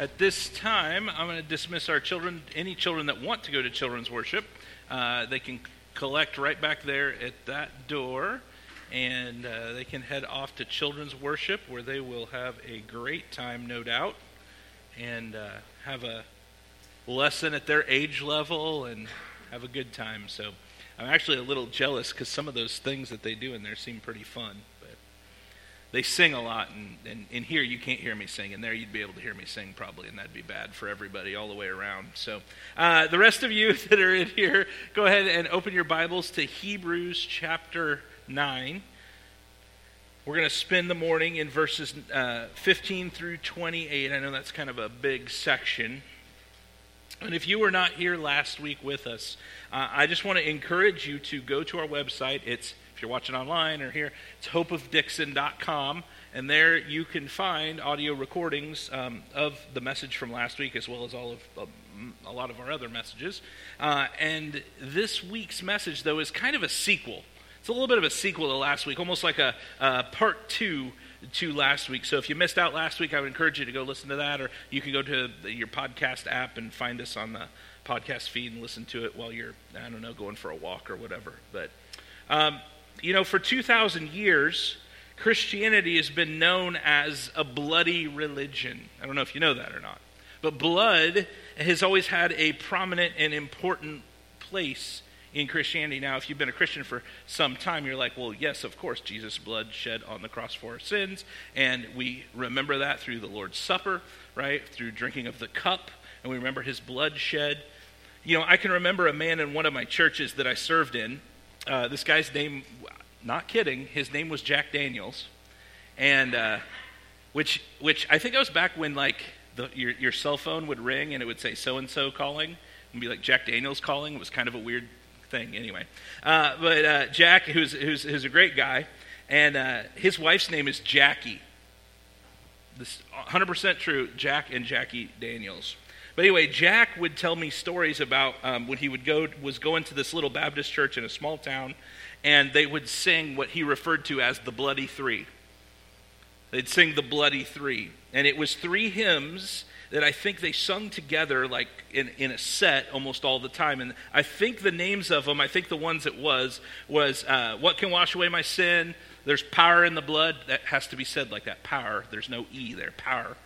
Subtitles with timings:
[0.00, 2.40] At this time, I'm going to dismiss our children.
[2.54, 4.46] Any children that want to go to children's worship,
[4.90, 5.60] uh, they can
[5.94, 8.40] collect right back there at that door,
[8.90, 13.30] and uh, they can head off to children's worship where they will have a great
[13.30, 14.14] time, no doubt,
[14.98, 15.50] and uh,
[15.84, 16.24] have a
[17.06, 19.06] lesson at their age level and
[19.50, 20.28] have a good time.
[20.28, 20.52] So
[20.98, 23.76] I'm actually a little jealous because some of those things that they do in there
[23.76, 24.62] seem pretty fun
[25.92, 28.54] they sing a lot, and, and in here you can't hear me sing.
[28.54, 30.88] and there you'd be able to hear me sing probably, and that'd be bad for
[30.88, 32.08] everybody all the way around.
[32.14, 32.42] So,
[32.76, 36.30] uh, the rest of you that are in here, go ahead and open your Bibles
[36.32, 38.82] to Hebrews chapter 9.
[40.26, 44.12] We're going to spend the morning in verses uh, 15 through 28.
[44.12, 46.02] I know that's kind of a big section.
[47.20, 49.36] And if you were not here last week with us,
[49.72, 52.42] uh, I just want to encourage you to go to our website.
[52.46, 56.04] It's if you're watching online or here, it's hopeofdixon.com,
[56.34, 60.86] and there you can find audio recordings um, of the message from last week as
[60.86, 61.64] well as all of uh,
[62.26, 63.40] a lot of our other messages.
[63.80, 67.22] Uh, and this week's message, though, is kind of a sequel.
[67.58, 69.54] It's a little bit of a sequel to last week, almost like a
[70.12, 70.92] part two
[71.32, 72.04] to last week.
[72.04, 74.16] So if you missed out last week, I would encourage you to go listen to
[74.16, 77.44] that, or you can go to the, your podcast app and find us on the
[77.86, 80.90] podcast feed and listen to it while you're, I don't know, going for a walk
[80.90, 81.34] or whatever.
[81.50, 81.70] But
[82.30, 82.60] um,
[83.02, 84.76] you know, for 2,000 years,
[85.16, 88.88] Christianity has been known as a bloody religion.
[89.02, 90.00] I don't know if you know that or not.
[90.42, 91.26] But blood
[91.58, 94.02] has always had a prominent and important
[94.38, 95.02] place
[95.34, 96.00] in Christianity.
[96.00, 99.00] Now, if you've been a Christian for some time, you're like, well, yes, of course,
[99.00, 101.24] Jesus' blood shed on the cross for our sins.
[101.54, 104.02] And we remember that through the Lord's Supper,
[104.34, 104.66] right?
[104.66, 105.90] Through drinking of the cup.
[106.22, 107.62] And we remember his blood shed.
[108.24, 110.94] You know, I can remember a man in one of my churches that I served
[110.94, 111.20] in
[111.66, 112.62] uh, this guy's name,
[113.22, 115.26] not kidding, his name was Jack Daniels,
[115.98, 116.58] and uh,
[117.32, 119.22] which which I think it was back when like
[119.56, 122.56] the, your your cell phone would ring and it would say so and so calling
[122.92, 124.14] and be like Jack Daniels calling.
[124.14, 124.88] It was kind of a weird
[125.30, 125.84] thing anyway.
[126.22, 128.86] Uh, but uh, Jack, who's, who's who's a great guy,
[129.28, 131.40] and uh, his wife's name is Jackie.
[132.78, 135.76] This 100% true, Jack and Jackie Daniels.
[136.16, 139.84] But anyway, Jack would tell me stories about um, when he would go was going
[139.84, 141.74] to this little Baptist church in a small town,
[142.24, 145.26] and they would sing what he referred to as the Bloody Three.
[146.50, 150.88] They'd sing the Bloody Three, and it was three hymns that I think they sung
[150.88, 153.80] together like in, in a set almost all the time.
[153.80, 157.56] And I think the names of them, I think the ones it was, was uh,
[157.60, 158.94] What Can Wash Away My Sin?
[159.24, 160.36] There's Power in the Blood.
[160.46, 161.62] That has to be said like that.
[161.62, 162.04] Power.
[162.10, 162.92] There's no E there.
[162.96, 163.36] Power.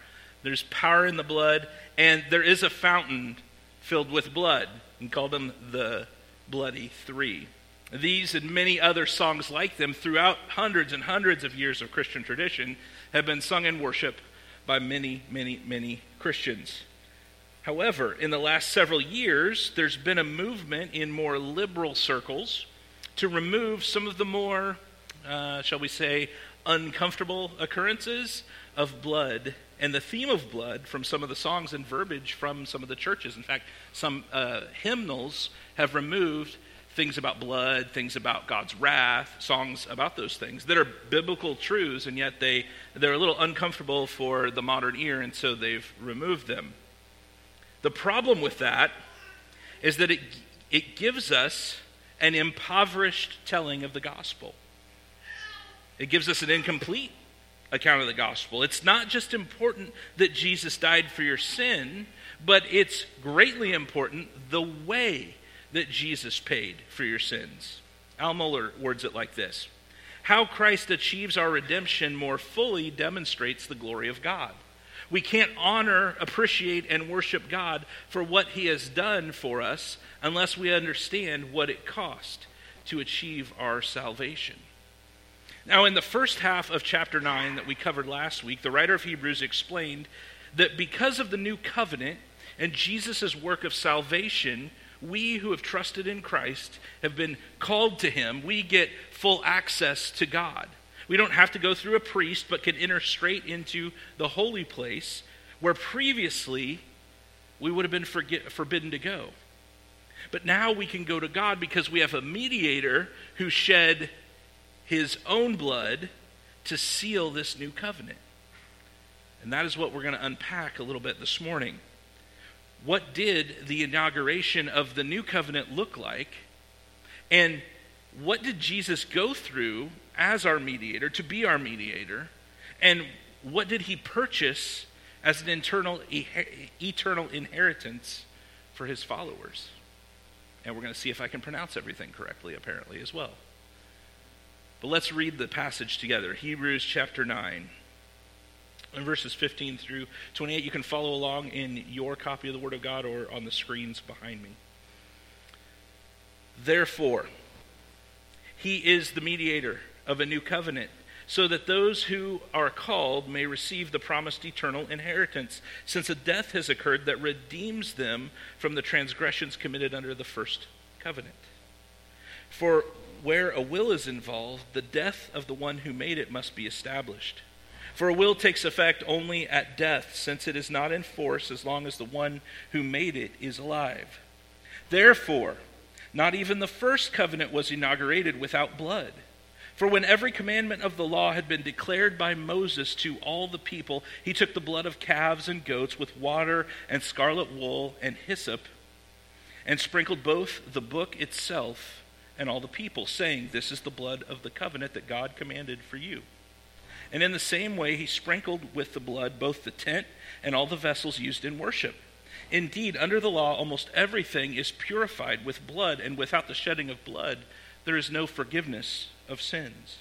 [0.44, 1.66] There's power in the blood,
[1.96, 3.36] and there is a fountain
[3.80, 4.68] filled with blood,
[5.00, 6.06] and called them the
[6.48, 7.48] Bloody Three.
[7.90, 12.22] These and many other songs like them throughout hundreds and hundreds of years of Christian
[12.22, 12.76] tradition
[13.14, 14.16] have been sung in worship
[14.66, 16.82] by many, many, many Christians.
[17.62, 22.66] However, in the last several years, there's been a movement in more liberal circles
[23.16, 24.76] to remove some of the more,
[25.26, 26.28] uh, shall we say,
[26.66, 28.42] uncomfortable occurrences
[28.76, 32.66] of blood and the theme of blood from some of the songs and verbiage from
[32.66, 33.36] some of the churches.
[33.36, 36.56] In fact, some uh, hymnals have removed
[36.94, 42.06] things about blood, things about God's wrath, songs about those things that are biblical truths,
[42.06, 46.46] and yet they, they're a little uncomfortable for the modern ear, and so they've removed
[46.46, 46.74] them.
[47.82, 48.92] The problem with that
[49.82, 50.20] is that it,
[50.70, 51.76] it gives us
[52.20, 54.54] an impoverished telling of the gospel.
[55.98, 57.10] It gives us an incomplete
[57.74, 58.62] account of the gospel.
[58.62, 62.06] It's not just important that Jesus died for your sin,
[62.44, 65.34] but it's greatly important the way
[65.72, 67.80] that Jesus paid for your sins.
[68.18, 69.68] Al Mohler words it like this
[70.24, 74.52] How Christ achieves our redemption more fully demonstrates the glory of God.
[75.10, 80.56] We can't honor, appreciate, and worship God for what He has done for us unless
[80.56, 82.46] we understand what it cost
[82.86, 84.56] to achieve our salvation.
[85.66, 88.92] Now, in the first half of chapter 9 that we covered last week, the writer
[88.92, 90.08] of Hebrews explained
[90.56, 92.18] that because of the new covenant
[92.58, 98.10] and Jesus' work of salvation, we who have trusted in Christ have been called to
[98.10, 98.42] Him.
[98.44, 100.68] We get full access to God.
[101.08, 104.64] We don't have to go through a priest, but can enter straight into the holy
[104.64, 105.22] place
[105.60, 106.80] where previously
[107.58, 109.28] we would have been forbidden to go.
[110.30, 114.10] But now we can go to God because we have a mediator who shed
[114.84, 116.08] his own blood
[116.64, 118.18] to seal this new covenant.
[119.42, 121.78] And that is what we're going to unpack a little bit this morning.
[122.84, 126.28] What did the inauguration of the new covenant look like?
[127.30, 127.62] And
[128.18, 132.28] what did Jesus go through as our mediator, to be our mediator?
[132.80, 133.04] And
[133.42, 134.86] what did he purchase
[135.24, 136.00] as an internal,
[136.80, 138.26] eternal inheritance
[138.74, 139.70] for his followers.
[140.64, 143.30] And we're going to see if I can pronounce everything correctly, apparently, as well.
[144.80, 147.70] But let's read the passage together Hebrews chapter 9.
[148.96, 152.74] In verses 15 through 28, you can follow along in your copy of the Word
[152.74, 154.50] of God or on the screens behind me.
[156.62, 157.26] Therefore,
[158.56, 160.90] he is the mediator of a new covenant,
[161.26, 166.52] so that those who are called may receive the promised eternal inheritance, since a death
[166.52, 170.66] has occurred that redeems them from the transgressions committed under the first
[171.00, 171.34] covenant.
[172.50, 172.84] For
[173.24, 176.66] where a will is involved, the death of the one who made it must be
[176.66, 177.40] established.
[177.94, 181.64] For a will takes effect only at death, since it is not in force as
[181.64, 182.42] long as the one
[182.72, 184.20] who made it is alive.
[184.90, 185.56] Therefore,
[186.12, 189.14] not even the first covenant was inaugurated without blood.
[189.74, 193.58] For when every commandment of the law had been declared by Moses to all the
[193.58, 198.16] people, he took the blood of calves and goats with water and scarlet wool and
[198.16, 198.60] hyssop,
[199.64, 202.03] and sprinkled both the book itself
[202.38, 205.80] and all the people, saying, This is the blood of the covenant that God commanded
[205.80, 206.22] for you.
[207.12, 210.06] And in the same way, he sprinkled with the blood both the tent
[210.42, 211.94] and all the vessels used in worship.
[212.50, 217.04] Indeed, under the law, almost everything is purified with blood, and without the shedding of
[217.04, 217.38] blood,
[217.84, 219.98] there is no forgiveness of sins.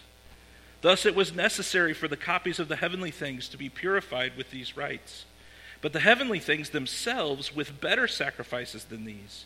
[0.81, 4.51] Thus, it was necessary for the copies of the heavenly things to be purified with
[4.51, 5.25] these rites,
[5.81, 9.45] but the heavenly things themselves with better sacrifices than these.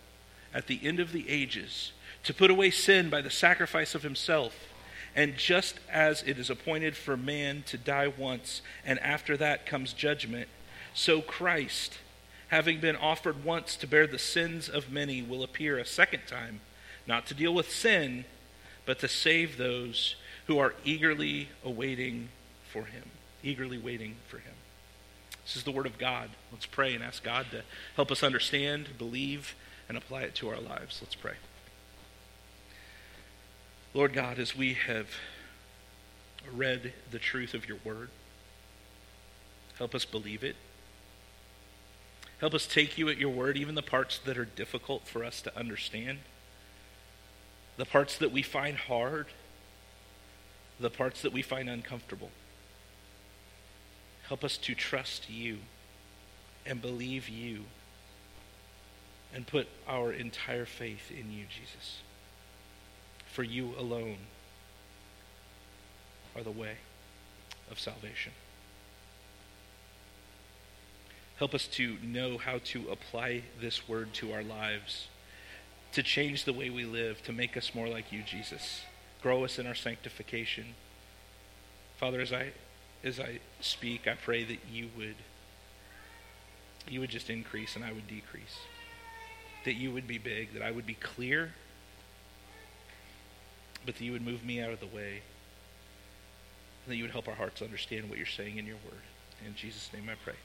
[0.53, 1.91] at the end of the ages
[2.23, 4.55] to put away sin by the sacrifice of himself.
[5.15, 9.91] And just as it is appointed for man to die once, and after that comes
[9.93, 10.47] judgment,
[10.93, 11.97] so Christ,
[12.47, 16.61] having been offered once to bear the sins of many, will appear a second time,
[17.07, 18.25] not to deal with sin,
[18.85, 20.15] but to save those
[20.47, 22.29] who are eagerly awaiting
[22.71, 23.03] for him,
[23.43, 24.53] eagerly waiting for him.
[25.43, 26.29] This is the word of God.
[26.51, 27.63] Let's pray and ask God to
[27.95, 29.55] help us understand, believe,
[29.91, 30.99] and apply it to our lives.
[31.01, 31.33] Let's pray.
[33.93, 35.09] Lord God, as we have
[36.49, 38.07] read the truth of your word,
[39.77, 40.55] help us believe it.
[42.39, 45.41] Help us take you at your word, even the parts that are difficult for us
[45.41, 46.19] to understand,
[47.75, 49.27] the parts that we find hard,
[50.79, 52.31] the parts that we find uncomfortable.
[54.29, 55.57] Help us to trust you
[56.65, 57.65] and believe you
[59.33, 62.01] and put our entire faith in you, Jesus.
[63.31, 64.17] For you alone
[66.35, 66.75] are the way
[67.69, 68.33] of salvation.
[71.37, 75.07] Help us to know how to apply this word to our lives,
[75.93, 78.81] to change the way we live, to make us more like you, Jesus.
[79.23, 80.75] Grow us in our sanctification.
[81.97, 82.51] Father, as I
[83.03, 85.15] as I speak, I pray that you would
[86.87, 88.59] you would just increase and I would decrease.
[89.65, 91.53] That you would be big, that I would be clear,
[93.85, 95.21] but that you would move me out of the way.
[96.83, 99.01] And that you would help our hearts understand what you're saying in your word.
[99.45, 100.35] In Jesus' name I pray.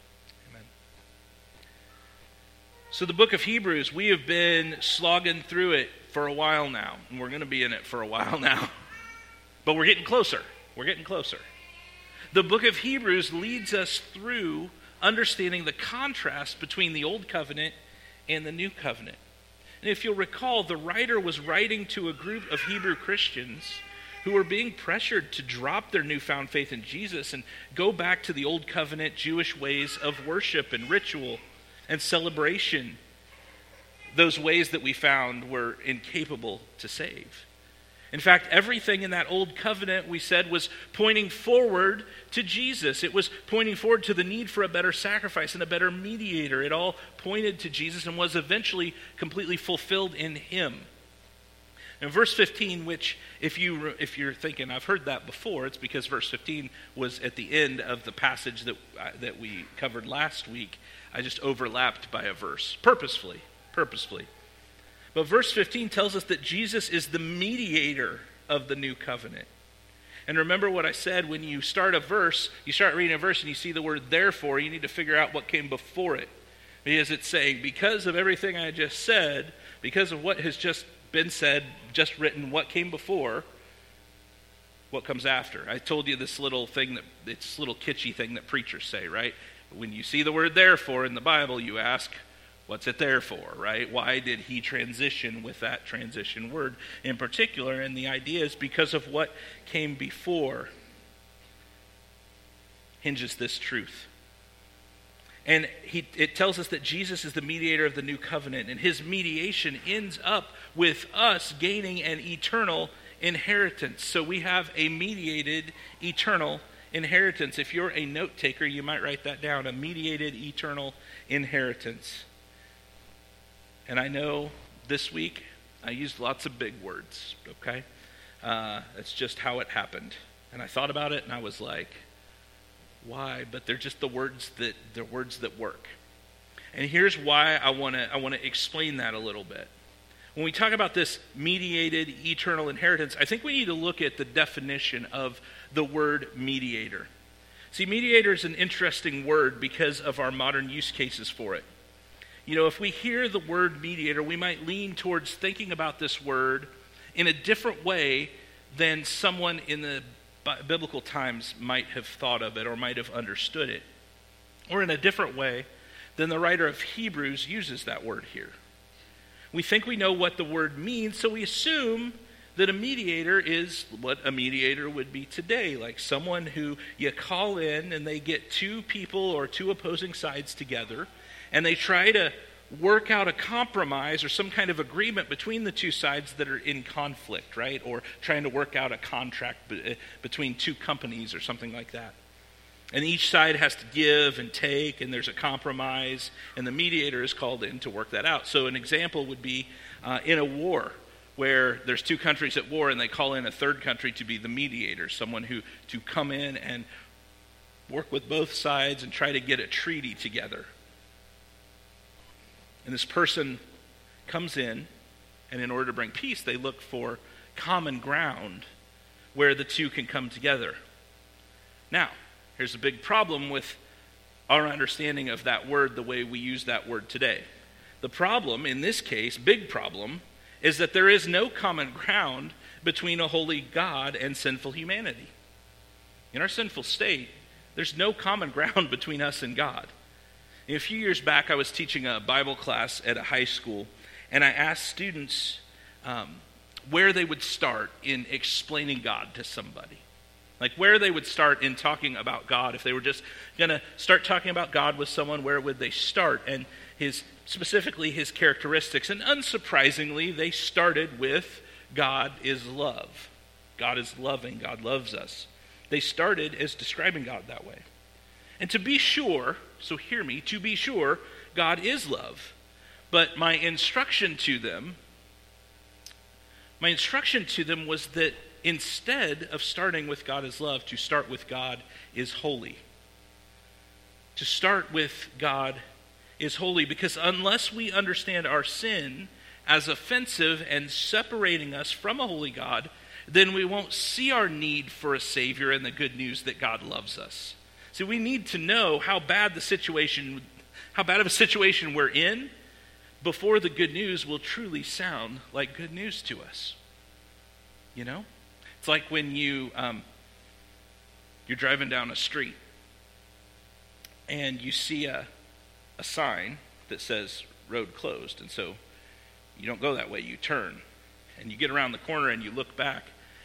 [0.50, 0.62] Amen.
[2.90, 6.96] So, the book of Hebrews, we have been slogging through it for a while now,
[7.10, 8.70] and we're going to be in it for a while now.
[9.64, 10.42] but we're getting closer.
[10.74, 11.38] We're getting closer.
[12.32, 14.70] The book of Hebrews leads us through
[15.00, 17.74] understanding the contrast between the Old Covenant
[18.28, 19.18] and the New Covenant.
[19.82, 23.62] And if you'll recall, the writer was writing to a group of Hebrew Christians
[24.24, 27.44] who were being pressured to drop their newfound faith in Jesus and
[27.76, 31.38] go back to the Old Covenant Jewish ways of worship and ritual
[31.88, 32.98] and celebration,
[34.16, 37.45] those ways that we found were incapable to save.
[38.16, 43.04] In fact, everything in that old covenant, we said, was pointing forward to Jesus.
[43.04, 46.62] It was pointing forward to the need for a better sacrifice and a better mediator.
[46.62, 50.76] It all pointed to Jesus and was eventually completely fulfilled in him.
[52.00, 56.06] In verse 15, which, if, you, if you're thinking, I've heard that before, it's because
[56.06, 60.48] verse 15 was at the end of the passage that, uh, that we covered last
[60.48, 60.78] week.
[61.12, 63.42] I just overlapped by a verse, purposefully,
[63.72, 64.26] purposefully.
[65.16, 68.20] But verse 15 tells us that Jesus is the mediator
[68.50, 69.48] of the new covenant.
[70.28, 73.40] And remember what I said when you start a verse, you start reading a verse
[73.40, 76.28] and you see the word therefore, you need to figure out what came before it.
[76.84, 81.30] Because it's saying, because of everything I just said, because of what has just been
[81.30, 83.42] said, just written, what came before,
[84.90, 85.64] what comes after.
[85.66, 89.32] I told you this little thing that it's little kitschy thing that preachers say, right?
[89.74, 92.12] When you see the word therefore in the Bible, you ask,
[92.66, 93.90] what's it there for, right?
[93.90, 97.80] Why did he transition with that transition word in particular?
[97.80, 99.30] And the idea is because of what
[99.66, 100.68] came before
[103.00, 104.06] hinges this truth.
[105.46, 108.80] And he, it tells us that Jesus is the mediator of the new covenant, and
[108.80, 114.04] his mediation ends up with us gaining an eternal inheritance.
[114.04, 116.60] So we have a mediated eternal
[116.92, 117.60] inheritance.
[117.60, 120.94] If you're a note taker, you might write that down a mediated eternal
[121.28, 122.24] inheritance.
[123.88, 124.50] And I know
[124.88, 125.44] this week
[125.84, 127.84] I used lots of big words, okay?
[128.42, 130.14] Uh, that's just how it happened.
[130.52, 131.88] And I thought about it and I was like,
[133.04, 135.86] why, but they're just the words that they're words that work.
[136.74, 139.68] And here's why I want to I want to explain that a little bit.
[140.34, 144.18] When we talk about this mediated eternal inheritance, I think we need to look at
[144.18, 145.40] the definition of
[145.72, 147.06] the word mediator.
[147.70, 151.64] See, mediator is an interesting word because of our modern use cases for it.
[152.46, 156.24] You know, if we hear the word mediator, we might lean towards thinking about this
[156.24, 156.68] word
[157.16, 158.30] in a different way
[158.76, 160.02] than someone in the
[160.68, 163.82] biblical times might have thought of it or might have understood it,
[164.70, 165.66] or in a different way
[166.14, 168.52] than the writer of Hebrews uses that word here.
[169.52, 172.12] We think we know what the word means, so we assume
[172.54, 177.58] that a mediator is what a mediator would be today like someone who you call
[177.58, 181.08] in and they get two people or two opposing sides together
[181.52, 182.32] and they try to
[182.80, 186.58] work out a compromise or some kind of agreement between the two sides that are
[186.58, 187.80] in conflict, right?
[187.84, 192.14] Or trying to work out a contract uh, between two companies or something like that.
[192.92, 197.22] And each side has to give and take, and there's a compromise, and the mediator
[197.22, 198.46] is called in to work that out.
[198.46, 199.66] So, an example would be
[200.04, 200.92] uh, in a war
[201.34, 204.38] where there's two countries at war, and they call in a third country to be
[204.38, 206.84] the mediator, someone who to come in and
[207.90, 210.64] work with both sides and try to get a treaty together.
[212.86, 213.58] And this person
[214.26, 214.86] comes in,
[215.50, 217.18] and in order to bring peace, they look for
[217.56, 218.64] common ground
[219.34, 220.76] where the two can come together.
[221.90, 222.10] Now,
[222.56, 223.76] here's a big problem with
[224.48, 227.42] our understanding of that word the way we use that word today.
[228.00, 230.20] The problem, in this case, big problem,
[230.62, 232.52] is that there is no common ground
[232.84, 235.28] between a holy God and sinful humanity.
[236.32, 237.28] In our sinful state,
[237.74, 239.86] there's no common ground between us and God.
[240.68, 243.86] A few years back, I was teaching a Bible class at a high school,
[244.32, 245.60] and I asked students
[246.04, 246.36] um,
[246.90, 249.98] where they would start in explaining God to somebody.
[250.58, 252.74] Like where they would start in talking about God.
[252.74, 253.22] If they were just
[253.58, 256.42] going to start talking about God with someone, where would they start?
[256.48, 256.64] And
[256.96, 259.10] his specifically his characteristics.
[259.10, 261.60] And unsurprisingly, they started with
[261.94, 263.28] God is love.
[263.76, 264.58] God is loving.
[264.58, 265.46] God loves us.
[265.90, 267.80] They started as describing God that way.
[268.60, 271.18] And to be sure, so hear me, to be sure,
[271.54, 272.52] God is love.
[273.10, 274.96] But my instruction to them,
[276.80, 278.34] my instruction to them was that
[278.64, 281.82] instead of starting with God is love, to start with God
[282.14, 282.78] is holy.
[284.36, 285.76] To start with God
[286.38, 289.28] is holy because unless we understand our sin
[289.66, 292.90] as offensive and separating us from a holy God,
[293.26, 296.82] then we won't see our need for a Savior and the good news that God
[296.82, 297.54] loves us.
[297.96, 300.42] See, we need to know how bad the situation,
[300.92, 302.50] how bad of a situation we're in
[303.22, 306.74] before the good news will truly sound like good news to us.
[307.94, 308.26] You know?
[308.78, 310.02] It's like when you, um,
[311.46, 312.52] you're driving down a street
[314.28, 315.26] and you see a,
[315.98, 316.58] a sign
[316.90, 318.42] that says road closed.
[318.42, 318.74] And so
[319.58, 320.82] you don't go that way, you turn.
[321.40, 323.04] And you get around the corner and you look back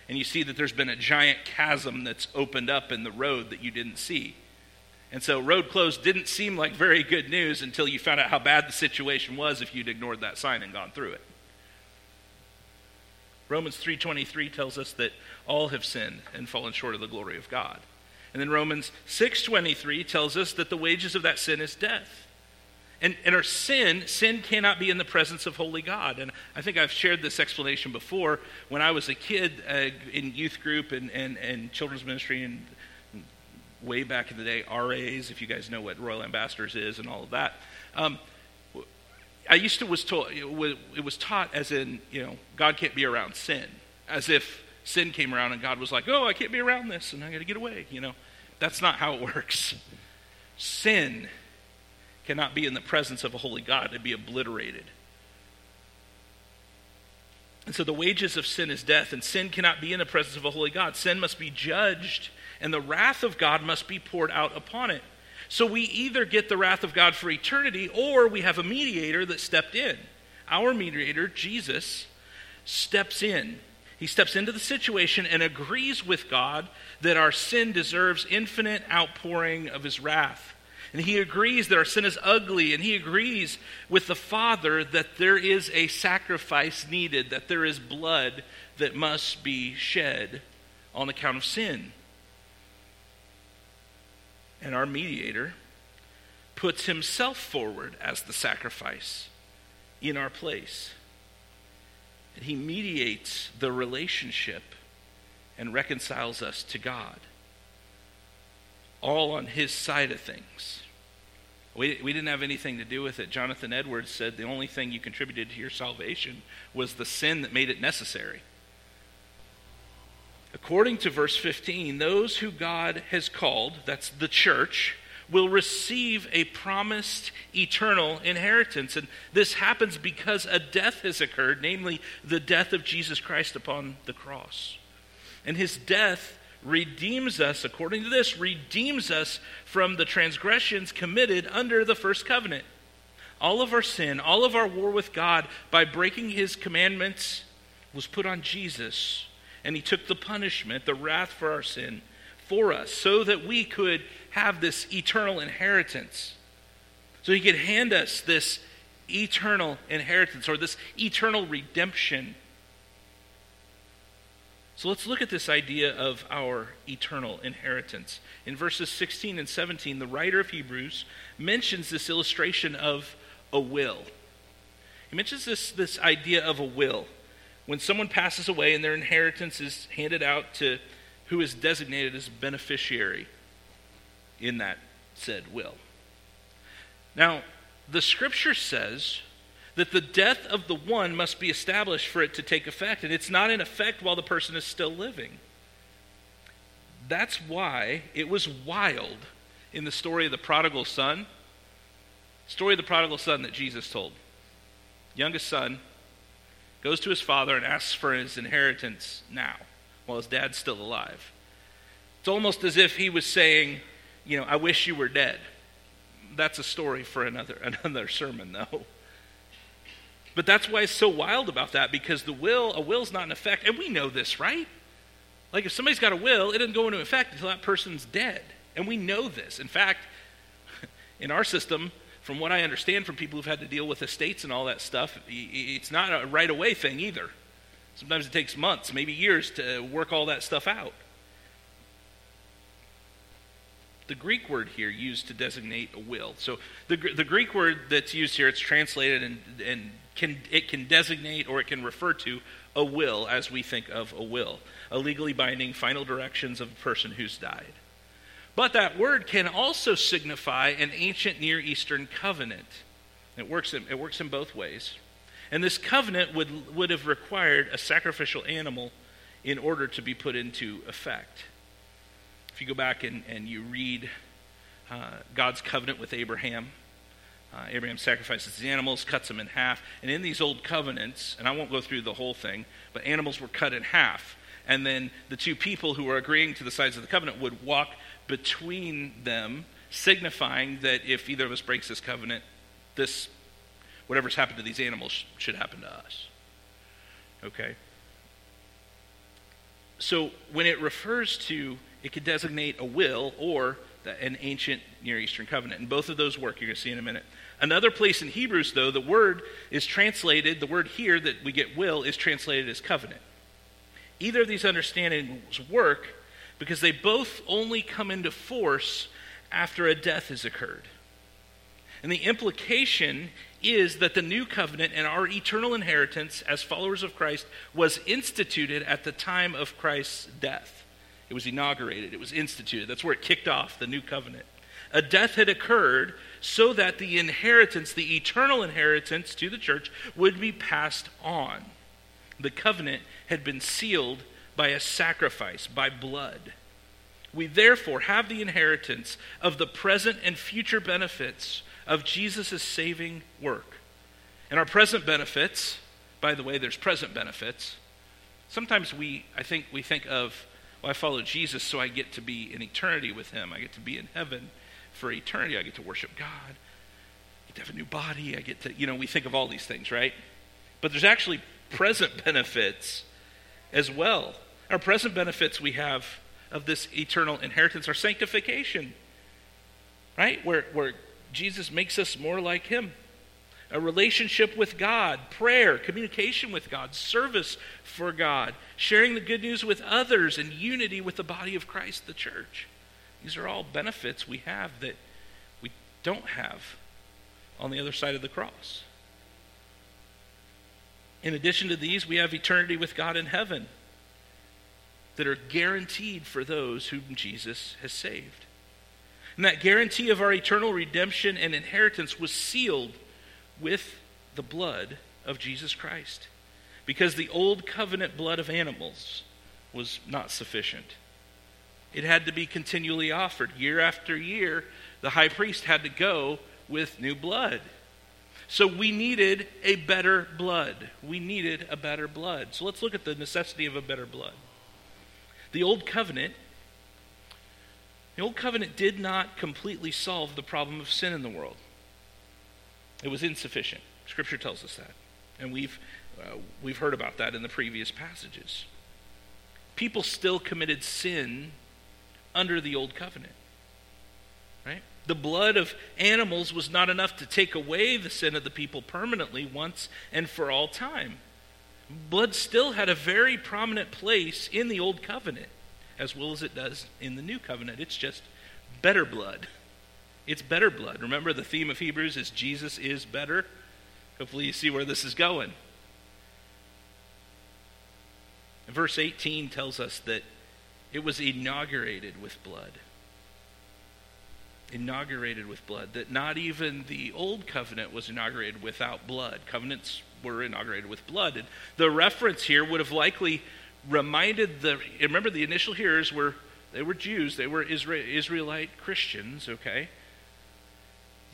[0.09, 3.49] and you see that there's been a giant chasm that's opened up in the road
[3.49, 4.35] that you didn't see.
[5.11, 8.39] And so road closed didn't seem like very good news until you found out how
[8.39, 11.21] bad the situation was if you'd ignored that sign and gone through it.
[13.49, 15.11] Romans 3:23 tells us that
[15.45, 17.81] all have sinned and fallen short of the glory of God.
[18.33, 22.27] And then Romans 6:23 tells us that the wages of that sin is death.
[23.01, 26.19] And, and our sin, sin cannot be in the presence of holy God.
[26.19, 28.39] And I think I've shared this explanation before.
[28.69, 32.63] When I was a kid uh, in youth group and, and, and children's ministry and
[33.83, 37.07] way back in the day, RAs, if you guys know what Royal Ambassadors is and
[37.07, 37.53] all of that.
[37.95, 38.19] Um,
[39.49, 43.05] I used to was told it was taught as in you know God can't be
[43.05, 43.65] around sin,
[44.07, 47.13] as if sin came around and God was like, oh, I can't be around this
[47.13, 47.85] and I got to get away.
[47.89, 48.13] You know,
[48.59, 49.75] that's not how it works.
[50.57, 51.27] Sin
[52.25, 54.85] cannot be in the presence of a holy God, it'd be obliterated.
[57.65, 60.35] And so the wages of sin is death, and sin cannot be in the presence
[60.35, 60.95] of a holy God.
[60.95, 65.03] Sin must be judged, and the wrath of God must be poured out upon it.
[65.47, 69.25] So we either get the wrath of God for eternity, or we have a mediator
[69.25, 69.97] that stepped in.
[70.49, 72.07] Our mediator, Jesus,
[72.65, 73.59] steps in.
[73.97, 76.67] He steps into the situation and agrees with God
[77.01, 80.55] that our sin deserves infinite outpouring of his wrath.
[80.93, 83.57] And he agrees that our sin is ugly, and he agrees
[83.89, 88.43] with the Father that there is a sacrifice needed, that there is blood
[88.77, 90.41] that must be shed
[90.93, 91.93] on account of sin.
[94.61, 95.53] And our mediator
[96.55, 99.29] puts himself forward as the sacrifice
[100.01, 100.91] in our place.
[102.35, 104.63] And he mediates the relationship
[105.57, 107.19] and reconciles us to God.
[108.99, 110.80] All on his side of things.
[111.75, 113.29] We, we didn't have anything to do with it.
[113.29, 116.41] Jonathan Edwards said the only thing you contributed to your salvation
[116.73, 118.41] was the sin that made it necessary.
[120.53, 124.97] According to verse 15, those who God has called, that's the church,
[125.29, 128.97] will receive a promised eternal inheritance.
[128.97, 133.95] And this happens because a death has occurred, namely the death of Jesus Christ upon
[134.05, 134.77] the cross.
[135.45, 141.83] And his death redeems us, according to this, redeems us from the transgressions committed under
[141.83, 142.65] the first covenant.
[143.39, 147.43] All of our sin, all of our war with God by breaking his commandments
[147.93, 149.25] was put on Jesus.
[149.63, 152.01] And he took the punishment, the wrath for our sin,
[152.47, 154.01] for us, so that we could
[154.31, 156.35] have this eternal inheritance.
[157.23, 158.59] So he could hand us this
[159.09, 162.35] eternal inheritance or this eternal redemption.
[164.81, 168.19] So let's look at this idea of our eternal inheritance.
[168.47, 171.05] In verses 16 and 17, the writer of Hebrews
[171.37, 173.15] mentions this illustration of
[173.53, 173.99] a will.
[175.11, 177.05] He mentions this, this idea of a will.
[177.67, 180.79] When someone passes away and their inheritance is handed out to
[181.25, 183.27] who is designated as beneficiary
[184.39, 184.79] in that
[185.13, 185.75] said will.
[187.15, 187.43] Now,
[187.87, 189.19] the scripture says
[189.81, 193.11] that the death of the one must be established for it to take effect, and
[193.11, 195.39] it's not in effect while the person is still living.
[197.07, 199.17] That's why it was wild
[199.73, 201.25] in the story of the prodigal son.
[202.45, 204.11] Story of the prodigal son that Jesus told.
[205.15, 205.79] Youngest son
[206.83, 209.55] goes to his father and asks for his inheritance now
[210.05, 211.31] while his dad's still alive.
[212.19, 213.79] It's almost as if he was saying,
[214.27, 215.39] you know, I wish you were dead.
[216.35, 218.85] That's a story for another another sermon though.
[220.35, 223.31] But that's why it's so wild about that because the will, a will's not in
[223.31, 224.67] effect, and we know this, right?
[225.51, 228.41] Like if somebody's got a will, it doesn't go into effect until that person's dead.
[228.75, 229.59] And we know this.
[229.59, 229.99] In fact,
[231.19, 231.91] in our system,
[232.21, 234.79] from what I understand from people who've had to deal with estates and all that
[234.79, 237.29] stuff, it's not a right away thing either.
[237.95, 240.93] Sometimes it takes months, maybe years to work all that stuff out.
[244.11, 246.33] the Greek word here used to designate a will.
[246.37, 250.87] So the, the Greek word that's used here, it's translated and, and can, it can
[250.87, 252.39] designate or it can refer to
[252.75, 256.75] a will as we think of a will, a legally binding final directions of a
[256.75, 257.73] person who's died.
[258.55, 262.67] But that word can also signify an ancient Near Eastern covenant.
[263.37, 264.93] It works in, it works in both ways.
[265.51, 268.91] And this covenant would, would have required a sacrificial animal
[269.43, 271.45] in order to be put into effect.
[272.53, 274.09] If you go back and, and you read
[274.89, 276.67] uh, God's covenant with Abraham,
[277.53, 279.81] uh, Abraham sacrifices the animals, cuts them in half.
[280.01, 283.41] And in these old covenants, and I won't go through the whole thing, but animals
[283.41, 284.37] were cut in half.
[284.67, 287.65] And then the two people who were agreeing to the sides of the covenant would
[287.65, 287.89] walk
[288.27, 292.43] between them, signifying that if either of us breaks this covenant,
[292.95, 293.27] this,
[294.07, 296.27] whatever's happened to these animals, should happen to us.
[297.43, 297.75] Okay?
[299.99, 305.45] So when it refers to it could designate a will or an ancient Near Eastern
[305.45, 305.79] covenant.
[305.79, 307.23] And both of those work, you're going to see in a minute.
[307.61, 311.77] Another place in Hebrews, though, the word is translated, the word here that we get
[311.77, 313.21] will is translated as covenant.
[314.19, 316.07] Either of these understandings work
[316.57, 319.07] because they both only come into force
[319.51, 320.83] after a death has occurred.
[322.03, 323.29] And the implication
[323.61, 327.45] is that the new covenant and our eternal inheritance as followers of Christ
[327.75, 330.83] was instituted at the time of Christ's death.
[331.29, 332.87] It was inaugurated, it was instituted.
[332.87, 334.45] That's where it kicked off the new covenant.
[334.91, 340.41] A death had occurred so that the inheritance, the eternal inheritance to the church, would
[340.41, 341.65] be passed on.
[342.39, 344.23] The covenant had been sealed
[344.55, 346.53] by a sacrifice, by blood.
[347.33, 353.75] We therefore have the inheritance of the present and future benefits of Jesus' saving work.
[354.49, 355.77] And our present benefits,
[356.19, 357.75] by the way, there's present benefits.
[358.49, 360.45] Sometimes we, I think, we think of,
[360.81, 363.53] well, I follow Jesus so I get to be in eternity with him.
[363.53, 364.49] I get to be in heaven
[365.01, 365.57] for eternity.
[365.57, 366.27] I get to worship God.
[366.29, 368.37] I get to have a new body.
[368.37, 370.13] I get to, you know, we think of all these things, right?
[370.79, 373.03] But there's actually present benefits
[373.73, 374.35] as well.
[374.69, 376.05] Our present benefits we have
[376.51, 378.93] of this eternal inheritance are sanctification,
[380.17, 380.45] right?
[380.45, 380.93] Where, where
[381.33, 382.93] Jesus makes us more like Him.
[383.71, 389.65] A relationship with God, prayer, communication with God, service for God, sharing the good news
[389.65, 392.67] with others, and unity with the body of Christ, the church.
[393.23, 394.95] These are all benefits we have that
[395.61, 395.71] we
[396.03, 396.61] don't have
[397.59, 398.83] on the other side of the cross.
[401.23, 403.67] In addition to these, we have eternity with God in heaven
[405.17, 408.45] that are guaranteed for those whom Jesus has saved.
[409.35, 412.93] And that guarantee of our eternal redemption and inheritance was sealed
[413.59, 413.95] with
[414.35, 416.27] the blood of Jesus Christ.
[416.85, 419.23] Because the old covenant blood of animals
[419.73, 420.95] was not sufficient.
[421.93, 423.51] It had to be continually offered.
[423.57, 424.65] Year after year,
[425.01, 427.61] the high priest had to go with new blood.
[428.47, 430.89] So we needed a better blood.
[431.03, 432.49] We needed a better blood.
[432.51, 434.33] So let's look at the necessity of a better blood.
[435.51, 436.33] The old covenant
[438.15, 441.55] the old covenant did not completely solve the problem of sin in the world.
[443.03, 443.81] It was insufficient.
[444.05, 444.91] Scripture tells us that.
[445.39, 445.79] And we've
[446.21, 448.65] uh, we've heard about that in the previous passages.
[449.75, 451.53] People still committed sin
[452.33, 453.33] under the old covenant.
[454.65, 454.81] Right?
[455.07, 458.81] The blood of animals was not enough to take away the sin of the people
[458.81, 461.17] permanently once and for all time.
[462.09, 465.49] Blood still had a very prominent place in the Old Covenant,
[465.99, 467.79] as well as it does in the New Covenant.
[467.79, 468.21] It's just
[468.81, 469.47] better blood.
[470.27, 471.01] It's better blood.
[471.01, 473.45] Remember, the theme of Hebrews is Jesus is better.
[474.17, 475.53] Hopefully, you see where this is going.
[478.67, 480.23] verse 18 tells us that
[480.93, 482.71] it was inaugurated with blood
[484.71, 489.41] inaugurated with blood, that not even the old covenant was inaugurated without blood.
[489.45, 491.37] Covenants were inaugurated with blood.
[491.37, 493.41] And the reference here would have likely
[493.89, 496.35] reminded the remember the initial hearers were
[496.71, 499.89] they were Jews, they were Israel, Israelite Christians, okay?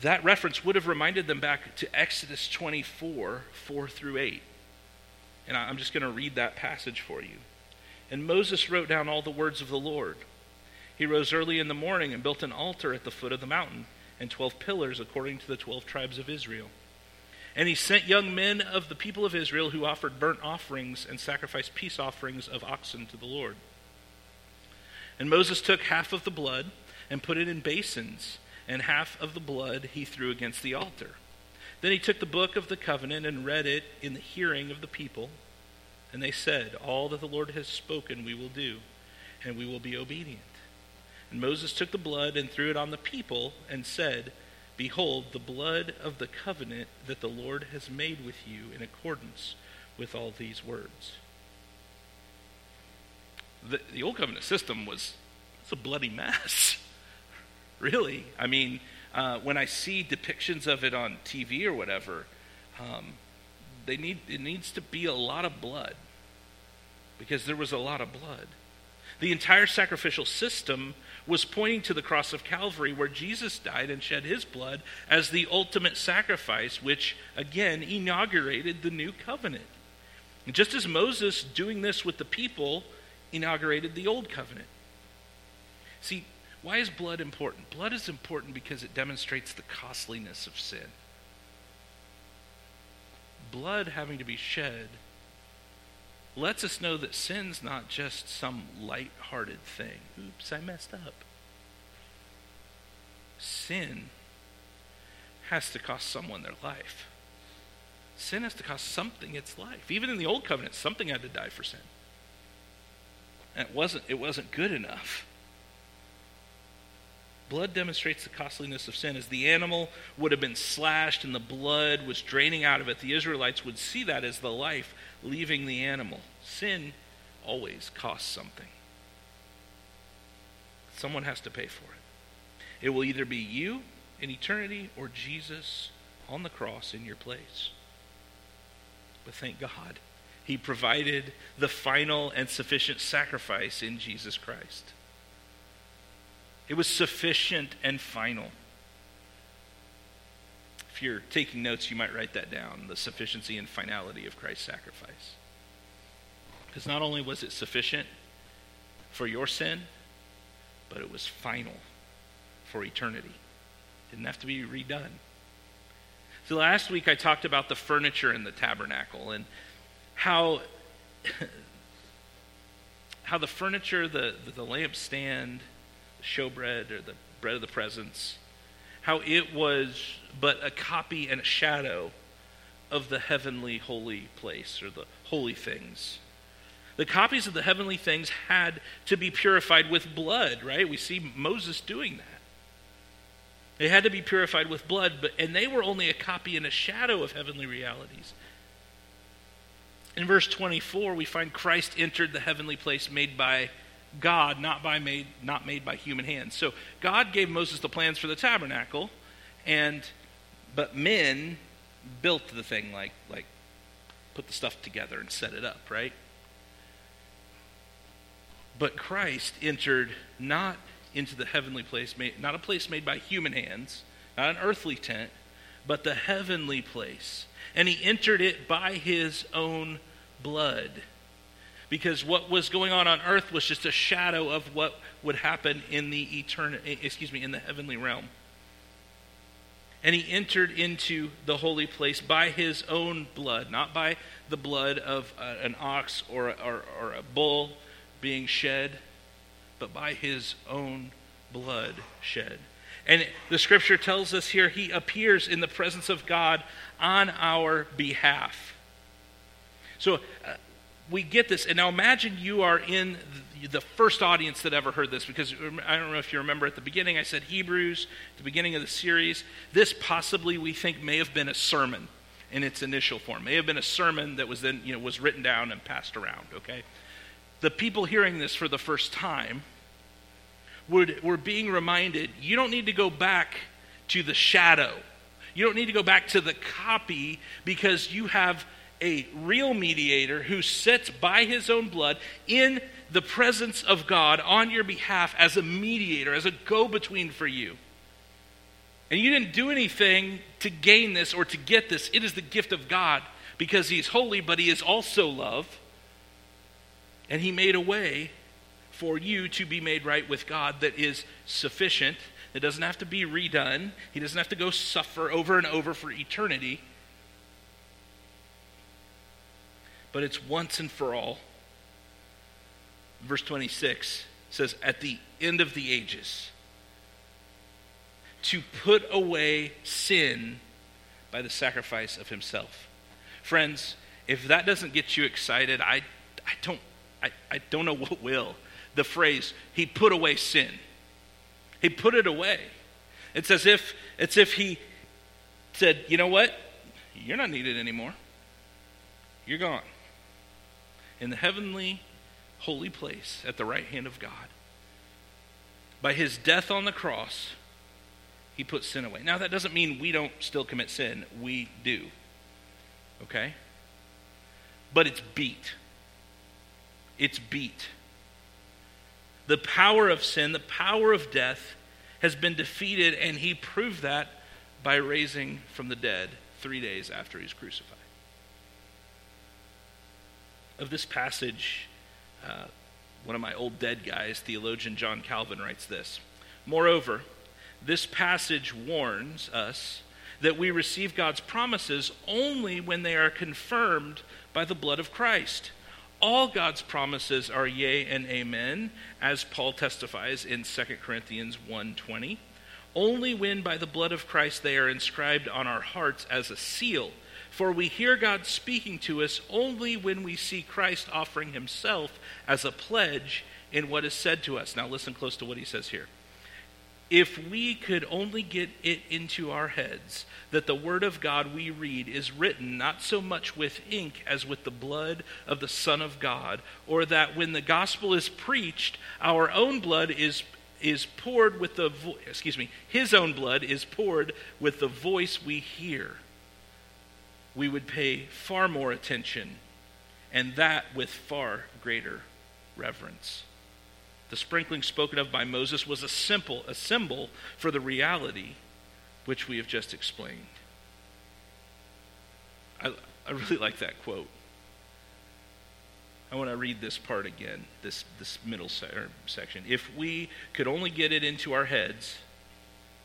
[0.00, 4.42] That reference would have reminded them back to Exodus 24, 4 through 8.
[5.46, 7.36] And I'm just going to read that passage for you.
[8.10, 10.16] And Moses wrote down all the words of the Lord
[10.98, 13.46] he rose early in the morning and built an altar at the foot of the
[13.46, 13.86] mountain
[14.18, 16.70] and twelve pillars according to the twelve tribes of Israel.
[17.54, 21.20] And he sent young men of the people of Israel who offered burnt offerings and
[21.20, 23.54] sacrificed peace offerings of oxen to the Lord.
[25.20, 26.66] And Moses took half of the blood
[27.08, 31.12] and put it in basins, and half of the blood he threw against the altar.
[31.80, 34.80] Then he took the book of the covenant and read it in the hearing of
[34.80, 35.30] the people.
[36.12, 38.78] And they said, All that the Lord has spoken we will do,
[39.44, 40.40] and we will be obedient.
[41.30, 44.32] And Moses took the blood and threw it on the people and said,
[44.76, 49.56] Behold, the blood of the covenant that the Lord has made with you in accordance
[49.98, 51.12] with all these words.
[53.68, 55.14] The, the Old Covenant system was
[55.62, 56.78] it's a bloody mess.
[57.80, 58.24] really.
[58.38, 58.80] I mean,
[59.14, 62.26] uh, when I see depictions of it on TV or whatever,
[62.78, 63.14] um,
[63.88, 65.94] they need, it needs to be a lot of blood
[67.18, 68.46] because there was a lot of blood.
[69.20, 70.94] The entire sacrificial system
[71.26, 75.30] was pointing to the cross of Calvary, where Jesus died and shed his blood as
[75.30, 79.64] the ultimate sacrifice, which again inaugurated the new covenant.
[80.46, 82.84] And just as Moses doing this with the people
[83.32, 84.68] inaugurated the old covenant.
[86.00, 86.24] See,
[86.62, 87.70] why is blood important?
[87.70, 90.86] Blood is important because it demonstrates the costliness of sin.
[93.50, 94.88] Blood having to be shed
[96.36, 100.00] lets us know that sin's not just some light-hearted thing.
[100.18, 101.14] Oops, I messed up.
[103.38, 104.10] Sin
[105.50, 107.06] has to cost someone their life.
[108.16, 109.90] Sin has to cost something its life.
[109.90, 111.80] Even in the old covenant, something had to die for sin.
[113.56, 115.26] And it wasn't, it wasn't good enough.
[117.48, 119.16] Blood demonstrates the costliness of sin.
[119.16, 123.00] As the animal would have been slashed and the blood was draining out of it,
[123.00, 126.20] the Israelites would see that as the life leaving the animal.
[126.44, 126.92] Sin
[127.46, 128.66] always costs something.
[130.94, 132.66] Someone has to pay for it.
[132.82, 133.82] It will either be you
[134.20, 135.90] in eternity or Jesus
[136.28, 137.70] on the cross in your place.
[139.24, 140.00] But thank God,
[140.44, 144.92] He provided the final and sufficient sacrifice in Jesus Christ.
[146.68, 148.48] It was sufficient and final.
[150.90, 154.64] if you're taking notes, you might write that down the sufficiency and finality of Christ's
[154.64, 155.36] sacrifice.
[156.66, 158.06] Because not only was it sufficient
[159.10, 159.82] for your sin,
[160.88, 161.74] but it was final
[162.64, 163.28] for eternity.
[163.28, 165.18] It didn't have to be redone.
[166.48, 169.44] So last week I talked about the furniture in the tabernacle and
[170.14, 170.62] how
[173.24, 175.58] how the furniture, the, the, lampstand,
[176.22, 178.38] showbread or the bread of the presence,
[179.02, 182.10] how it was but a copy and a shadow
[182.90, 186.18] of the heavenly holy place or the holy things.
[186.96, 190.88] The copies of the heavenly things had to be purified with blood, right?
[190.88, 192.40] We see Moses doing that.
[193.78, 196.66] They had to be purified with blood, but, and they were only a copy and
[196.66, 198.32] a shadow of heavenly realities.
[200.16, 203.70] In verse 24, we find Christ entered the heavenly place made by
[204.20, 206.54] God, not, by made, not made by human hands.
[206.54, 209.10] So God gave Moses the plans for the tabernacle,
[209.66, 210.02] and
[210.74, 211.58] but men
[212.22, 213.44] built the thing like like
[214.34, 216.12] put the stuff together and set it up, right?
[218.78, 220.76] But Christ entered not
[221.12, 224.04] into the heavenly place, not a place made by human hands,
[224.36, 225.30] not an earthly tent,
[225.86, 227.46] but the heavenly place.
[227.74, 229.98] And he entered it by his own
[230.42, 231.02] blood.
[231.88, 235.82] Because what was going on on earth was just a shadow of what would happen
[235.90, 238.28] in the eternal excuse me, in the heavenly realm.
[240.04, 244.16] And he entered into the holy place by his own blood, not by
[244.48, 247.70] the blood of an ox or, or, or a bull
[248.20, 248.92] being shed,
[249.78, 251.10] but by his own
[251.52, 252.58] blood shed.
[253.06, 256.62] And the scripture tells us here he appears in the presence of God
[257.00, 258.74] on our behalf.
[259.98, 260.54] So uh,
[261.10, 261.66] we get this.
[261.66, 263.16] And now imagine you are in
[263.70, 265.54] the first audience that ever heard this, because
[265.86, 268.82] I don't know if you remember at the beginning, I said Hebrews, the beginning of
[268.82, 269.42] the series.
[269.72, 272.08] This possibly, we think, may have been a sermon
[272.52, 273.44] in its initial form.
[273.44, 276.16] May have been a sermon that was then, you know, was written down and passed
[276.16, 276.82] around, okay?
[277.60, 279.62] The people hearing this for the first time
[280.88, 283.56] would, were being reminded you don't need to go back
[284.08, 284.92] to the shadow.
[285.54, 288.64] You don't need to go back to the copy because you have
[289.00, 292.80] a real mediator who sits by his own blood in
[293.10, 297.46] the presence of God on your behalf as a mediator, as a go between for
[297.46, 297.76] you.
[299.10, 302.10] And you didn't do anything to gain this or to get this.
[302.12, 303.22] It is the gift of God
[303.56, 305.78] because he's holy, but he is also love.
[307.30, 308.30] And he made a way
[308.90, 312.16] for you to be made right with God that is sufficient.
[312.52, 313.92] It doesn't have to be redone.
[314.12, 316.80] He doesn't have to go suffer over and over for eternity.
[320.12, 321.38] But it's once and for all.
[323.22, 326.50] Verse 26 says, At the end of the ages,
[328.42, 330.60] to put away sin
[331.30, 332.88] by the sacrifice of himself.
[333.42, 336.02] Friends, if that doesn't get you excited, I,
[336.46, 336.80] I, don't,
[337.22, 338.54] I, I don't know what will
[338.98, 340.68] the phrase, he put away sin.
[341.80, 342.58] He put it away.
[343.34, 344.78] It's as if it's if he
[345.72, 346.52] said, you know what?
[347.14, 348.14] You're not needed anymore.
[349.46, 349.82] You're gone.
[351.20, 352.02] In the heavenly,
[352.60, 354.48] holy place at the right hand of God.
[356.00, 357.50] By his death on the cross,
[358.56, 359.22] he put sin away.
[359.22, 361.24] Now, that doesn't mean we don't still commit sin.
[361.40, 362.06] We do.
[363.22, 363.54] Okay?
[364.92, 365.74] But it's beat.
[367.18, 367.88] It's beat.
[369.46, 371.74] The power of sin, the power of death
[372.20, 374.28] has been defeated, and he proved that
[374.82, 377.97] by raising from the dead three days after he's crucified.
[380.78, 381.88] Of this passage,
[382.46, 382.66] uh,
[383.24, 386.20] one of my old dead guys, theologian John Calvin, writes this
[386.66, 387.22] Moreover,
[387.84, 390.02] this passage warns us
[390.40, 395.72] that we receive God's promises only when they are confirmed by the blood of Christ.
[396.20, 402.38] All God's promises are yea and amen, as Paul testifies in 2 Corinthians 1:20.
[402.94, 406.56] Only when by the blood of Christ they are inscribed on our hearts as a
[406.56, 407.12] seal.
[407.58, 412.12] For we hear God speaking to us only when we see Christ offering himself
[412.46, 414.76] as a pledge in what is said to us.
[414.76, 416.06] Now listen close to what he says here
[417.10, 421.68] if we could only get it into our heads that the Word of God we
[421.68, 426.00] read is written not so much with ink as with the blood of the Son
[426.00, 430.44] of God, or that when the gospel is preached, our own blood is,
[430.80, 435.42] is poured with the vo- excuse me, His own blood is poured with the voice
[435.44, 436.18] we hear,
[437.54, 439.56] we would pay far more attention,
[440.32, 442.22] and that with far greater
[442.76, 443.42] reverence.
[444.30, 448.50] The sprinkling spoken of by Moses was a simple, a symbol for the reality
[449.24, 450.46] which we have just explained.
[452.80, 452.92] I,
[453.26, 454.28] I really like that quote.
[456.30, 458.90] I want to read this part again, this, this middle se-
[459.26, 459.64] section.
[459.66, 462.16] If we could only get it into our heads,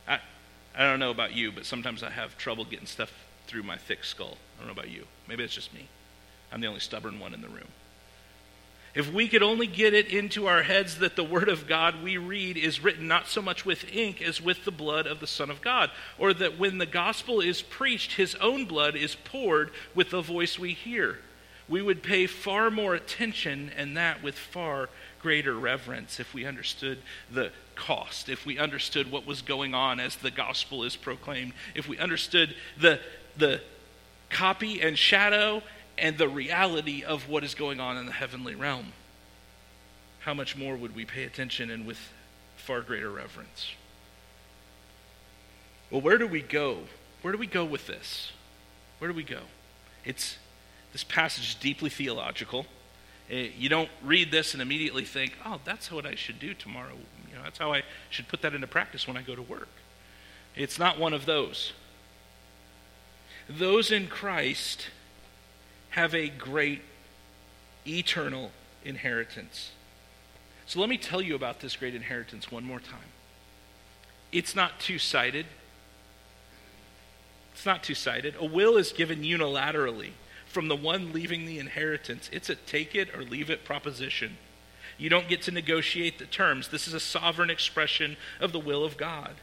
[0.08, 0.19] I,
[0.75, 3.13] I don't know about you, but sometimes I have trouble getting stuff
[3.47, 4.38] through my thick skull.
[4.58, 5.06] I don't know about you.
[5.27, 5.88] Maybe it's just me.
[6.51, 7.67] I'm the only stubborn one in the room.
[8.95, 12.17] If we could only get it into our heads that the Word of God we
[12.17, 15.49] read is written not so much with ink as with the blood of the Son
[15.49, 20.12] of God, or that when the gospel is preached, His own blood is poured with
[20.12, 21.17] the voice we hear,
[21.67, 24.89] we would pay far more attention and that with far
[25.21, 26.99] greater reverence if we understood
[27.32, 31.88] the cost, if we understood what was going on as the gospel is proclaimed, if
[31.88, 32.99] we understood the,
[33.38, 33.62] the
[34.30, 35.62] copy and shadow
[35.98, 38.93] and the reality of what is going on in the heavenly realm,
[40.19, 42.00] how much more would we pay attention and with
[42.56, 43.72] far greater reverence?
[45.91, 46.80] Well, where do we go?
[47.22, 48.32] Where do we go with this?
[49.00, 49.41] Where do we go?
[50.06, 50.38] It's
[50.91, 52.65] this passage is deeply theological.
[53.30, 56.98] Eh, you don't read this and immediately think, "Oh, that's what I should do tomorrow."
[57.30, 59.69] You know, that's how I should put that into practice when I go to work.
[60.56, 61.74] It's not one of those.
[63.49, 64.88] Those in Christ
[65.91, 66.82] have a great
[67.86, 68.51] eternal
[68.84, 69.71] inheritance.
[70.65, 73.12] So let me tell you about this great inheritance one more time.
[74.32, 75.45] It's not two sided.
[77.53, 78.36] It's not two sided.
[78.39, 80.12] A will is given unilaterally
[80.47, 82.29] from the one leaving the inheritance.
[82.32, 84.38] It's a take it or leave it proposition.
[84.97, 86.69] You don't get to negotiate the terms.
[86.69, 89.36] This is a sovereign expression of the will of God.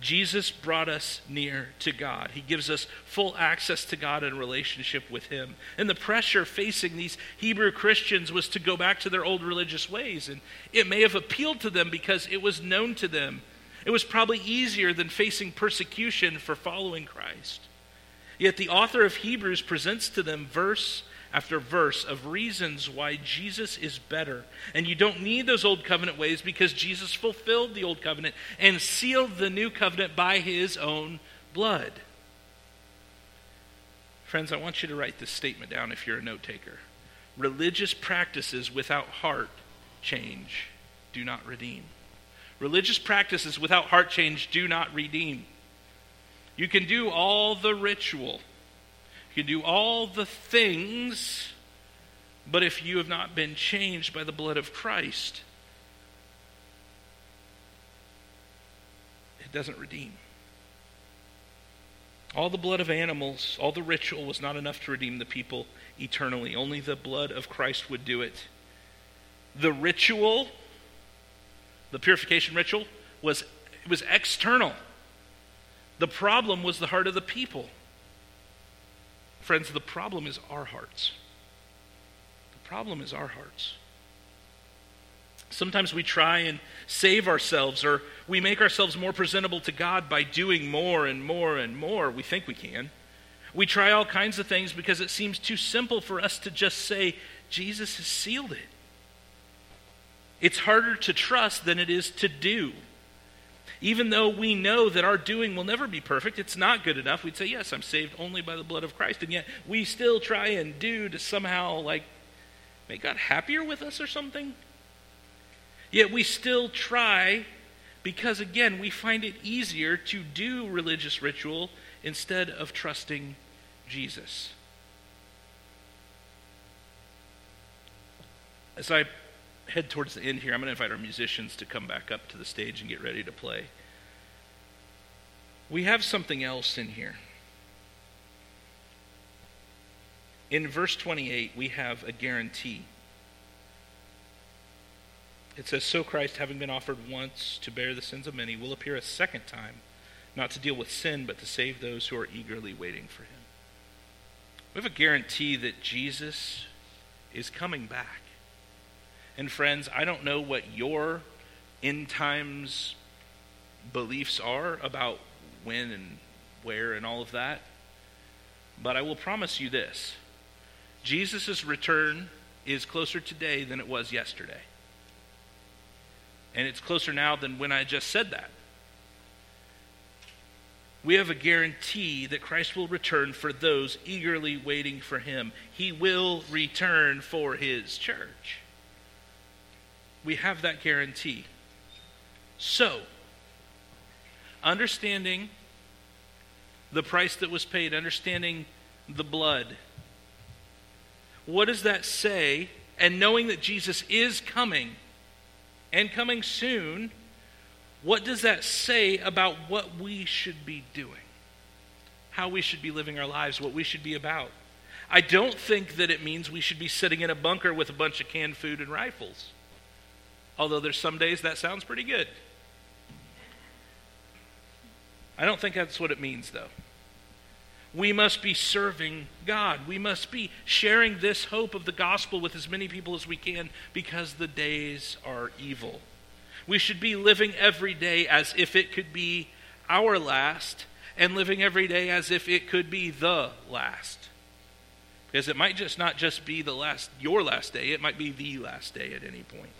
[0.00, 2.30] Jesus brought us near to God.
[2.32, 5.56] He gives us full access to God and relationship with Him.
[5.76, 9.90] And the pressure facing these Hebrew Christians was to go back to their old religious
[9.90, 10.30] ways.
[10.30, 10.40] And
[10.72, 13.42] it may have appealed to them because it was known to them.
[13.84, 17.60] It was probably easier than facing persecution for following Christ.
[18.38, 23.78] Yet the author of Hebrews presents to them verse after verse of reasons why Jesus
[23.78, 24.44] is better.
[24.74, 28.80] And you don't need those old covenant ways because Jesus fulfilled the old covenant and
[28.80, 31.20] sealed the new covenant by his own
[31.54, 31.92] blood.
[34.24, 36.78] Friends, I want you to write this statement down if you're a note taker.
[37.36, 39.50] Religious practices without heart
[40.02, 40.68] change
[41.12, 41.84] do not redeem.
[42.58, 45.44] Religious practices without heart change do not redeem.
[46.56, 48.40] You can do all the ritual
[49.34, 51.52] you can do all the things,
[52.50, 55.42] but if you have not been changed by the blood of Christ,
[59.40, 60.14] it doesn't redeem.
[62.34, 65.66] All the blood of animals, all the ritual was not enough to redeem the people
[65.98, 66.54] eternally.
[66.54, 68.46] Only the blood of Christ would do it.
[69.54, 70.48] The ritual,
[71.90, 72.84] the purification ritual,
[73.20, 73.44] was,
[73.88, 74.72] was external.
[75.98, 77.68] The problem was the heart of the people.
[79.40, 81.12] Friends, the problem is our hearts.
[82.52, 83.74] The problem is our hearts.
[85.50, 90.22] Sometimes we try and save ourselves, or we make ourselves more presentable to God by
[90.22, 92.10] doing more and more and more.
[92.10, 92.90] We think we can.
[93.52, 96.78] We try all kinds of things because it seems too simple for us to just
[96.78, 97.16] say,
[97.48, 98.68] Jesus has sealed it.
[100.40, 102.72] It's harder to trust than it is to do.
[103.80, 107.24] Even though we know that our doing will never be perfect, it's not good enough.
[107.24, 109.22] We'd say, Yes, I'm saved only by the blood of Christ.
[109.22, 112.02] And yet we still try and do to somehow, like,
[112.88, 114.54] make God happier with us or something.
[115.90, 117.46] Yet we still try
[118.02, 121.70] because, again, we find it easier to do religious ritual
[122.02, 123.36] instead of trusting
[123.88, 124.52] Jesus.
[128.76, 129.04] As I
[129.70, 132.28] head towards the end here, I'm going to invite our musicians to come back up
[132.28, 133.66] to the stage and get ready to play.
[135.68, 137.16] We have something else in here.
[140.50, 142.82] In verse 28, we have a guarantee.
[145.56, 148.72] It says, So Christ, having been offered once to bear the sins of many, will
[148.72, 149.76] appear a second time,
[150.34, 153.40] not to deal with sin, but to save those who are eagerly waiting for him.
[154.74, 156.64] We have a guarantee that Jesus
[157.32, 158.22] is coming back.
[159.40, 161.22] And friends, I don't know what your
[161.82, 162.94] end times
[163.90, 165.18] beliefs are about
[165.64, 166.18] when and
[166.62, 167.62] where and all of that,
[168.82, 170.14] but I will promise you this
[171.02, 172.28] Jesus' return
[172.66, 174.60] is closer today than it was yesterday.
[176.54, 178.50] And it's closer now than when I just said that.
[181.02, 185.52] We have a guarantee that Christ will return for those eagerly waiting for him.
[185.72, 188.58] He will return for his church.
[190.24, 191.44] We have that guarantee.
[192.58, 193.00] So,
[194.62, 195.48] understanding
[196.92, 198.66] the price that was paid, understanding
[199.08, 199.76] the blood.
[201.46, 202.68] What does that say?
[202.98, 204.90] And knowing that Jesus is coming
[205.92, 207.10] and coming soon,
[208.02, 211.12] what does that say about what we should be doing?
[212.30, 214.50] How we should be living our lives, what we should be about?
[215.10, 217.94] I don't think that it means we should be sitting in a bunker with a
[217.94, 219.50] bunch of canned food and rifles.
[220.58, 222.28] Although there's some days that sounds pretty good.
[225.38, 226.68] I don't think that's what it means, though.
[227.94, 229.86] We must be serving God.
[229.88, 233.36] We must be sharing this hope of the gospel with as many people as we
[233.36, 236.00] can because the days are evil.
[236.66, 239.48] We should be living every day as if it could be
[239.88, 240.84] our last
[241.16, 244.28] and living every day as if it could be the last.
[245.32, 248.30] Because it might just not just be the last your last day, it might be
[248.30, 249.72] the last day at any point.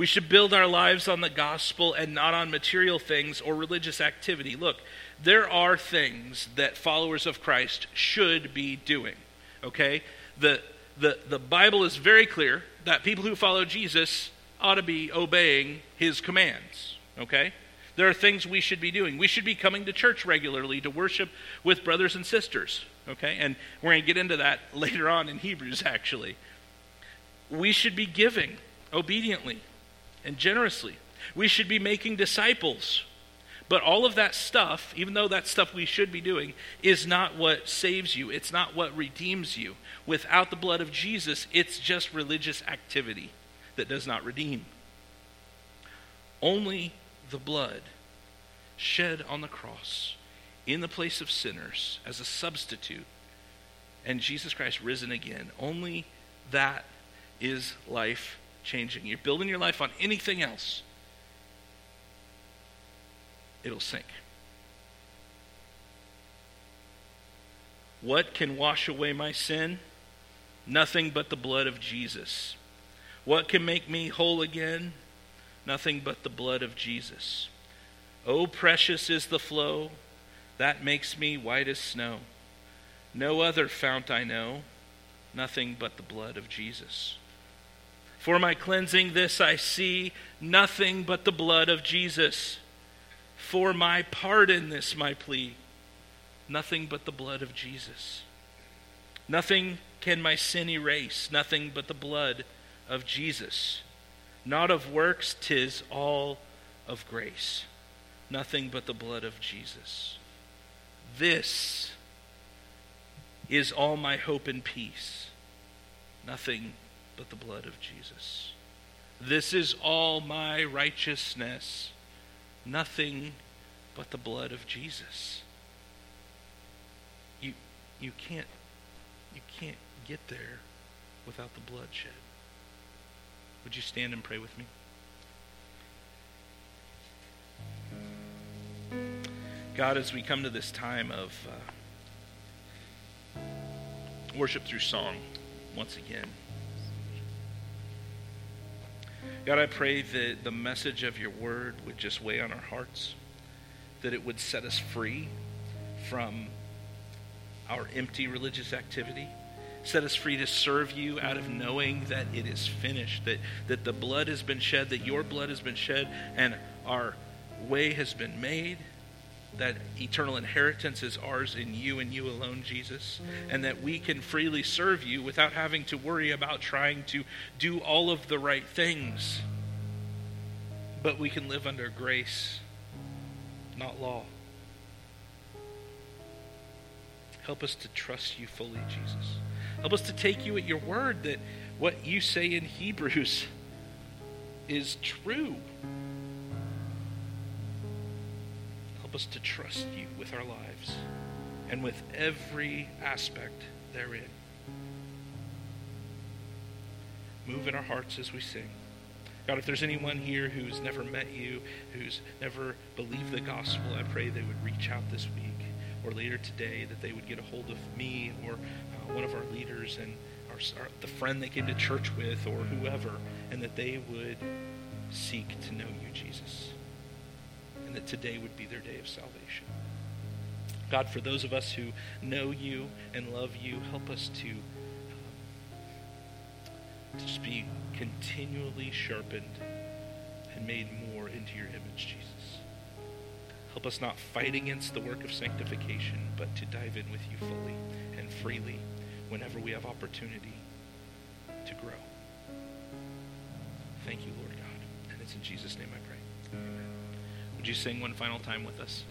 [0.00, 4.00] We should build our lives on the gospel and not on material things or religious
[4.00, 4.56] activity.
[4.56, 4.78] Look,
[5.22, 9.16] there are things that followers of Christ should be doing.
[9.62, 10.02] Okay?
[10.38, 10.62] The,
[10.96, 15.80] the, the Bible is very clear that people who follow Jesus ought to be obeying
[15.98, 16.96] his commands.
[17.18, 17.52] Okay?
[17.96, 19.18] There are things we should be doing.
[19.18, 21.28] We should be coming to church regularly to worship
[21.62, 22.86] with brothers and sisters.
[23.06, 23.36] Okay?
[23.38, 26.38] And we're going to get into that later on in Hebrews, actually.
[27.50, 28.56] We should be giving
[28.94, 29.60] obediently
[30.24, 30.96] and generously.
[31.34, 33.04] We should be making disciples.
[33.68, 37.36] But all of that stuff, even though that stuff we should be doing, is not
[37.36, 38.28] what saves you.
[38.30, 39.76] It's not what redeems you.
[40.06, 43.30] Without the blood of Jesus, it's just religious activity
[43.76, 44.64] that does not redeem.
[46.42, 46.94] Only
[47.30, 47.82] the blood
[48.76, 50.16] shed on the cross
[50.66, 53.06] in the place of sinners as a substitute
[54.04, 55.50] and Jesus Christ risen again.
[55.58, 56.06] Only
[56.50, 56.84] that
[57.40, 59.06] is life changing.
[59.06, 60.82] You're building your life on anything else,
[63.62, 64.06] it'll sink.
[68.00, 69.78] What can wash away my sin?
[70.66, 72.56] Nothing but the blood of Jesus.
[73.24, 74.94] What can make me whole again?
[75.66, 77.48] Nothing but the blood of Jesus.
[78.26, 79.90] Oh, precious is the flow
[80.58, 82.18] that makes me white as snow.
[83.12, 84.62] No other fount I know,
[85.34, 87.16] nothing but the blood of Jesus.
[88.20, 90.12] For my cleansing, this I see,
[90.42, 92.58] nothing but the blood of Jesus.
[93.38, 95.54] For my pardon, this my plea,
[96.46, 98.20] nothing but the blood of Jesus.
[99.26, 102.44] Nothing can my sin erase, nothing but the blood
[102.90, 103.80] of Jesus.
[104.44, 106.38] Not of works, tis all
[106.86, 107.64] of grace.
[108.28, 110.18] Nothing but the blood of Jesus.
[111.18, 111.92] This
[113.48, 115.28] is all my hope and peace.
[116.26, 116.74] Nothing
[117.20, 118.52] but the blood of Jesus.
[119.20, 121.90] This is all my righteousness.
[122.64, 123.32] Nothing
[123.94, 125.42] but the blood of Jesus.
[127.42, 127.52] You,
[128.00, 128.46] you, can't,
[129.34, 129.76] you can't
[130.08, 130.60] get there
[131.26, 132.12] without the bloodshed.
[133.64, 134.64] Would you stand and pray with me?
[139.76, 141.34] God, as we come to this time of
[143.36, 143.40] uh,
[144.38, 145.16] worship through song
[145.76, 146.24] once again,
[149.46, 153.14] God, I pray that the message of your word would just weigh on our hearts,
[154.02, 155.28] that it would set us free
[156.08, 156.46] from
[157.68, 159.28] our empty religious activity,
[159.82, 163.84] set us free to serve you out of knowing that it is finished, that, that
[163.84, 166.54] the blood has been shed, that your blood has been shed, and
[166.86, 167.14] our
[167.68, 168.78] way has been made
[169.58, 173.20] that eternal inheritance is ours in you and you alone, Jesus,
[173.50, 177.24] and that we can freely serve you without having to worry about trying to
[177.58, 179.40] do all of the right things.
[181.02, 182.60] But we can live under grace,
[183.76, 184.24] not law.
[187.42, 189.38] Help us to trust you fully, Jesus.
[189.80, 191.38] Help us to take you at your word that
[191.78, 193.46] what you say in Hebrews
[194.68, 195.56] is true.
[199.10, 200.94] Help us to trust you with our lives
[201.68, 203.60] and with every aspect
[203.92, 204.28] therein.
[207.44, 208.68] Move in our hearts as we sing.
[209.48, 211.60] God, if there's anyone here who's never met you,
[211.92, 215.66] who's never believed the gospel, I pray they would reach out this week
[216.04, 219.34] or later today, that they would get a hold of me or uh, one of
[219.34, 220.14] our leaders and
[220.50, 223.14] our, our, the friend they came to church with or whoever,
[223.50, 224.36] and that they would
[225.10, 226.70] seek to know you, Jesus
[227.90, 229.66] and that today would be their day of salvation.
[230.92, 231.86] God, for those of us who
[232.22, 234.56] know you and love you, help us to, um,
[237.18, 237.64] to just be
[237.96, 239.58] continually sharpened
[240.54, 242.58] and made more into your image, Jesus.
[243.72, 247.38] Help us not fight against the work of sanctification, but to dive in with you
[247.38, 247.74] fully
[248.16, 248.78] and freely
[249.28, 250.54] whenever we have opportunity
[251.66, 251.90] to grow.
[254.06, 255.12] Thank you, Lord God.
[255.12, 256.58] And it's in Jesus' name I pray.
[256.60, 256.79] Amen.
[257.60, 259.04] Would you sing one final time with us?